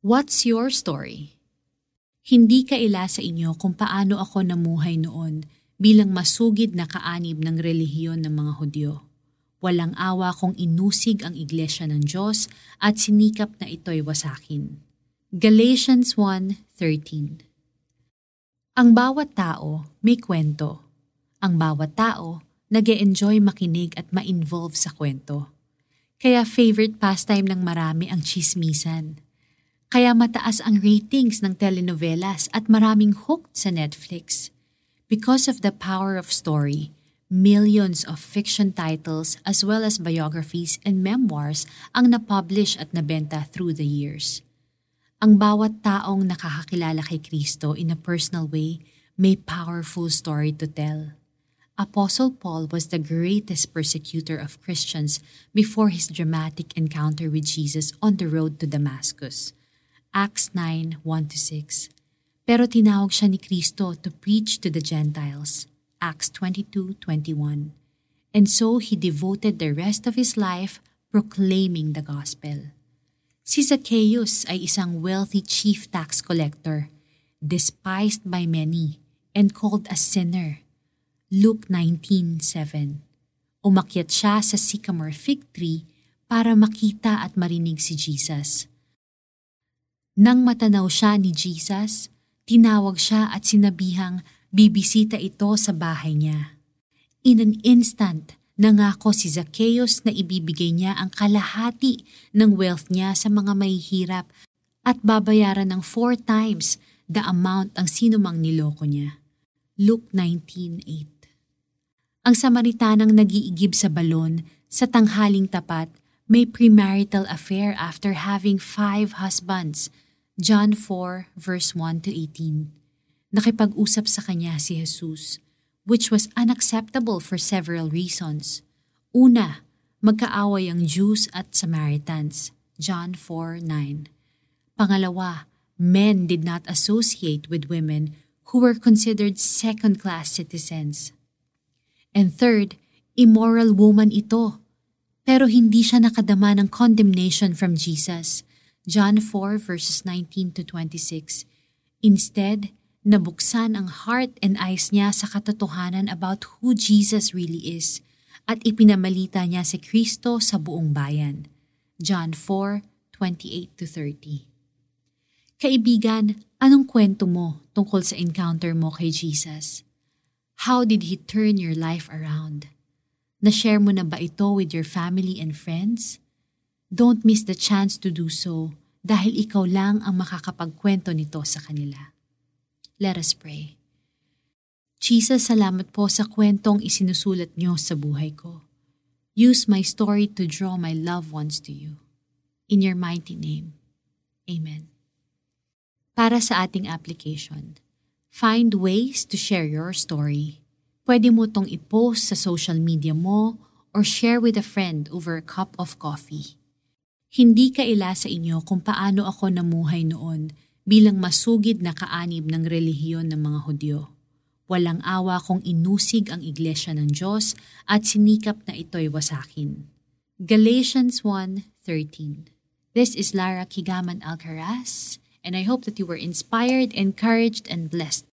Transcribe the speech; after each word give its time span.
What's 0.00 0.48
your 0.48 0.72
story? 0.72 1.36
Hindi 2.24 2.64
kaila 2.64 3.04
sa 3.04 3.20
inyo 3.20 3.52
kung 3.60 3.76
paano 3.76 4.16
ako 4.16 4.40
namuhay 4.48 4.96
noon 4.96 5.44
bilang 5.76 6.16
masugid 6.16 6.72
na 6.72 6.88
kaanib 6.88 7.44
ng 7.44 7.60
relihiyon 7.60 8.24
ng 8.24 8.32
mga 8.32 8.52
Hudyo. 8.56 9.04
Walang 9.60 9.92
awa 10.00 10.32
kong 10.32 10.56
inusig 10.56 11.20
ang 11.20 11.36
iglesia 11.36 11.84
ng 11.84 12.00
Diyos 12.00 12.48
at 12.80 12.96
sinikap 12.96 13.52
na 13.60 13.68
ito'y 13.68 14.00
wasakin. 14.00 14.80
Galatians 15.36 16.16
1.13 16.16 17.44
Ang 18.80 18.96
bawat 18.96 19.36
tao 19.36 19.84
may 20.00 20.16
kwento. 20.16 20.80
Ang 21.44 21.60
bawat 21.60 21.92
tao 21.92 22.40
nag 22.72 22.88
enjoy 22.88 23.36
makinig 23.44 23.92
at 24.00 24.08
ma-involve 24.16 24.72
sa 24.80 24.96
kwento. 24.96 25.52
Kaya 26.16 26.48
favorite 26.48 26.96
pastime 26.96 27.52
ng 27.52 27.60
marami 27.60 28.08
ang 28.08 28.24
chismisan. 28.24 29.28
Kaya 29.90 30.14
mataas 30.14 30.62
ang 30.62 30.78
ratings 30.78 31.42
ng 31.42 31.58
telenovelas 31.58 32.46
at 32.54 32.70
maraming 32.70 33.10
hooked 33.10 33.58
sa 33.58 33.74
Netflix. 33.74 34.54
Because 35.10 35.50
of 35.50 35.66
the 35.66 35.74
power 35.74 36.14
of 36.14 36.30
story, 36.30 36.94
millions 37.26 38.06
of 38.06 38.22
fiction 38.22 38.70
titles 38.70 39.34
as 39.42 39.66
well 39.66 39.82
as 39.82 39.98
biographies 39.98 40.78
and 40.86 41.02
memoirs 41.02 41.66
ang 41.90 42.14
napublish 42.14 42.78
at 42.78 42.94
nabenta 42.94 43.50
through 43.50 43.74
the 43.74 43.82
years. 43.82 44.46
Ang 45.18 45.42
bawat 45.42 45.82
taong 45.82 46.22
nakakakilala 46.22 47.02
kay 47.02 47.18
Kristo 47.18 47.74
in 47.74 47.90
a 47.90 47.98
personal 47.98 48.46
way 48.46 48.78
may 49.18 49.34
powerful 49.34 50.06
story 50.06 50.54
to 50.54 50.70
tell. 50.70 51.18
Apostle 51.74 52.30
Paul 52.30 52.70
was 52.70 52.94
the 52.94 53.02
greatest 53.02 53.74
persecutor 53.74 54.38
of 54.38 54.62
Christians 54.62 55.18
before 55.50 55.90
his 55.90 56.06
dramatic 56.06 56.70
encounter 56.78 57.26
with 57.26 57.50
Jesus 57.50 57.90
on 57.98 58.22
the 58.22 58.30
road 58.30 58.62
to 58.62 58.70
Damascus. 58.70 59.50
Acts 60.10 60.50
9, 60.58 61.06
1-6. 61.06 61.86
Pero 62.42 62.66
tinawag 62.66 63.14
siya 63.14 63.30
ni 63.30 63.38
Kristo 63.38 63.94
to 63.94 64.10
preach 64.10 64.58
to 64.58 64.66
the 64.66 64.82
Gentiles. 64.82 65.70
Acts 66.02 66.34
22:21. 66.34 67.70
And 68.34 68.50
so 68.50 68.82
he 68.82 68.98
devoted 68.98 69.62
the 69.62 69.70
rest 69.70 70.10
of 70.10 70.18
his 70.18 70.34
life 70.34 70.82
proclaiming 71.14 71.94
the 71.94 72.02
gospel. 72.02 72.74
Si 73.46 73.62
Zacchaeus 73.62 74.46
ay 74.50 74.66
isang 74.66 74.98
wealthy 74.98 75.42
chief 75.46 75.86
tax 75.94 76.18
collector, 76.18 76.90
despised 77.38 78.26
by 78.26 78.50
many 78.50 78.98
and 79.30 79.54
called 79.54 79.86
a 79.90 79.98
sinner. 79.98 80.66
Luke 81.30 81.70
19:7. 81.70 83.06
Umakyat 83.62 84.10
siya 84.10 84.42
sa 84.42 84.58
sycamore 84.58 85.14
fig 85.14 85.46
tree 85.54 85.86
para 86.26 86.58
makita 86.58 87.22
at 87.22 87.38
marinig 87.38 87.78
si 87.78 87.94
Jesus. 87.94 88.69
Nang 90.20 90.44
matanaw 90.44 90.84
siya 90.92 91.16
ni 91.16 91.32
Jesus, 91.32 92.12
tinawag 92.44 93.00
siya 93.00 93.32
at 93.32 93.48
sinabihang 93.48 94.20
bibisita 94.52 95.16
ito 95.16 95.48
sa 95.56 95.72
bahay 95.72 96.12
niya. 96.12 96.60
In 97.24 97.40
an 97.40 97.56
instant, 97.64 98.36
nangako 98.60 99.16
si 99.16 99.32
Zacchaeus 99.32 100.04
na 100.04 100.12
ibibigay 100.12 100.76
niya 100.76 100.92
ang 101.00 101.08
kalahati 101.08 102.04
ng 102.36 102.52
wealth 102.52 102.92
niya 102.92 103.16
sa 103.16 103.32
mga 103.32 103.56
mahihirap 103.56 104.28
at 104.84 105.00
babayaran 105.00 105.72
ng 105.72 105.80
four 105.80 106.20
times 106.20 106.76
the 107.08 107.24
amount 107.24 107.72
ang 107.80 107.88
sinumang 107.88 108.44
niloko 108.44 108.84
niya. 108.84 109.24
Luke 109.80 110.04
19.8 110.12 112.28
Ang 112.28 112.34
Samaritanang 112.36 113.16
nagiigib 113.16 113.72
sa 113.72 113.88
balon 113.88 114.44
sa 114.68 114.84
tanghaling 114.84 115.48
tapat 115.48 115.88
may 116.30 116.46
premarital 116.46 117.26
affair 117.26 117.74
after 117.74 118.14
having 118.14 118.60
five 118.60 119.18
husbands. 119.18 119.90
John 120.40 120.72
4 120.72 121.28
verse 121.36 121.76
1 121.76 122.00
to 122.08 122.10
18. 122.10 122.72
Nakipag-usap 123.30 124.08
sa 124.08 124.24
kanya 124.24 124.56
si 124.56 124.80
Jesus, 124.80 125.38
which 125.84 126.10
was 126.10 126.32
unacceptable 126.34 127.20
for 127.20 127.36
several 127.36 127.92
reasons. 127.92 128.64
Una, 129.12 129.62
magkaaway 130.00 130.72
ang 130.72 130.88
Jews 130.88 131.28
at 131.36 131.52
Samaritans. 131.52 132.50
John 132.80 133.12
4:9. 133.12 134.08
Pangalawa, 134.80 135.44
men 135.76 136.24
did 136.24 136.40
not 136.40 136.64
associate 136.64 137.52
with 137.52 137.68
women 137.68 138.16
who 138.50 138.64
were 138.64 138.74
considered 138.74 139.36
second-class 139.36 140.32
citizens. 140.32 141.12
And 142.16 142.32
third, 142.32 142.80
immoral 143.14 143.76
woman 143.76 144.08
ito 144.08 144.58
pero 145.30 145.46
hindi 145.46 145.86
siya 145.86 146.02
nakadama 146.02 146.58
ng 146.58 146.68
condemnation 146.72 147.54
from 147.54 147.78
Jesus. 147.78 148.42
John 148.88 149.20
4 149.20 149.60
verses 149.60 150.04
19 150.04 150.52
to 150.56 150.64
26. 150.64 151.44
Instead, 152.00 152.72
nabuksan 153.04 153.76
ang 153.76 153.88
heart 153.88 154.36
and 154.40 154.56
eyes 154.56 154.88
niya 154.88 155.12
sa 155.12 155.28
katotohanan 155.28 156.08
about 156.08 156.44
who 156.58 156.72
Jesus 156.72 157.36
really 157.36 157.60
is 157.68 158.00
at 158.48 158.60
ipinamalita 158.64 159.44
niya 159.44 159.64
si 159.68 159.76
Kristo 159.76 160.40
sa 160.40 160.56
buong 160.56 160.96
bayan. 160.96 161.44
John 162.00 162.32
4:28 162.32 163.76
to 163.76 163.84
30. 163.84 164.48
Kaibigan, 165.60 166.40
anong 166.56 166.88
kwento 166.88 167.28
mo 167.28 167.60
tungkol 167.76 168.00
sa 168.00 168.16
encounter 168.16 168.72
mo 168.72 168.88
kay 168.88 169.12
Jesus? 169.12 169.84
How 170.64 170.88
did 170.88 171.12
He 171.12 171.20
turn 171.20 171.60
your 171.60 171.76
life 171.76 172.08
around? 172.08 172.72
Na-share 173.44 173.80
mo 173.80 173.92
na 173.92 174.04
ba 174.04 174.20
ito 174.20 174.56
with 174.56 174.72
your 174.72 174.88
family 174.88 175.36
and 175.36 175.52
friends? 175.52 176.16
Don't 176.90 177.22
miss 177.22 177.46
the 177.46 177.54
chance 177.54 177.94
to 178.02 178.10
do 178.10 178.26
so 178.26 178.74
dahil 179.06 179.32
ikaw 179.32 179.64
lang 179.64 180.02
ang 180.02 180.18
makakapagkwento 180.20 181.14
nito 181.14 181.40
sa 181.46 181.62
kanila. 181.62 182.12
Let 182.98 183.16
us 183.16 183.32
pray. 183.32 183.78
Jesus, 185.00 185.48
salamat 185.48 185.94
po 185.94 186.10
sa 186.10 186.28
kwentong 186.28 186.84
isinusulat 186.84 187.54
niyo 187.56 187.80
sa 187.80 187.96
buhay 187.96 188.36
ko. 188.36 188.66
Use 189.32 189.64
my 189.64 189.80
story 189.80 190.28
to 190.28 190.44
draw 190.44 190.76
my 190.76 190.92
loved 190.92 191.32
ones 191.32 191.56
to 191.64 191.72
you. 191.72 192.02
In 192.68 192.84
your 192.84 192.98
mighty 192.98 193.38
name. 193.38 193.78
Amen. 194.44 194.92
Para 196.12 196.42
sa 196.44 196.68
ating 196.68 196.84
application, 196.84 197.80
find 198.28 198.76
ways 198.76 199.24
to 199.24 199.40
share 199.40 199.64
your 199.64 199.96
story 199.96 200.60
Pwede 201.10 201.34
mo 201.34 201.50
tong 201.50 201.66
i-post 201.66 202.30
sa 202.30 202.38
social 202.38 202.78
media 202.78 203.10
mo 203.10 203.58
or 203.90 204.06
share 204.06 204.38
with 204.38 204.54
a 204.54 204.62
friend 204.62 205.10
over 205.10 205.34
a 205.34 205.42
cup 205.42 205.74
of 205.74 205.98
coffee. 205.98 206.59
Hindi 207.30 207.70
kaila 207.70 208.10
sa 208.18 208.26
inyo 208.26 208.58
kung 208.66 208.82
paano 208.82 209.22
ako 209.22 209.54
namuhay 209.54 210.02
noon 210.02 210.50
bilang 210.82 211.22
masugid 211.22 211.78
na 211.78 211.94
kaanib 211.94 212.50
ng 212.50 212.66
relihiyon 212.66 213.30
ng 213.30 213.38
mga 213.38 213.58
Hudyo. 213.70 213.98
Walang 214.66 214.98
awa 215.06 215.38
kong 215.38 215.62
inusig 215.62 216.26
ang 216.26 216.42
iglesia 216.42 216.90
ng 216.90 217.14
Diyos 217.14 217.54
at 217.86 218.02
sinikap 218.02 218.66
na 218.66 218.74
ito'y 218.74 219.06
wasakin. 219.06 219.86
Galatians 220.42 221.22
1.13 221.22 222.50
This 222.98 223.14
is 223.14 223.30
Lara 223.30 223.62
Kigaman 223.62 224.26
Alcaraz, 224.26 225.22
and 225.46 225.54
I 225.54 225.62
hope 225.62 225.86
that 225.86 226.02
you 226.02 226.10
were 226.10 226.18
inspired, 226.18 226.90
encouraged, 226.98 227.70
and 227.70 227.86
blessed 227.86 228.29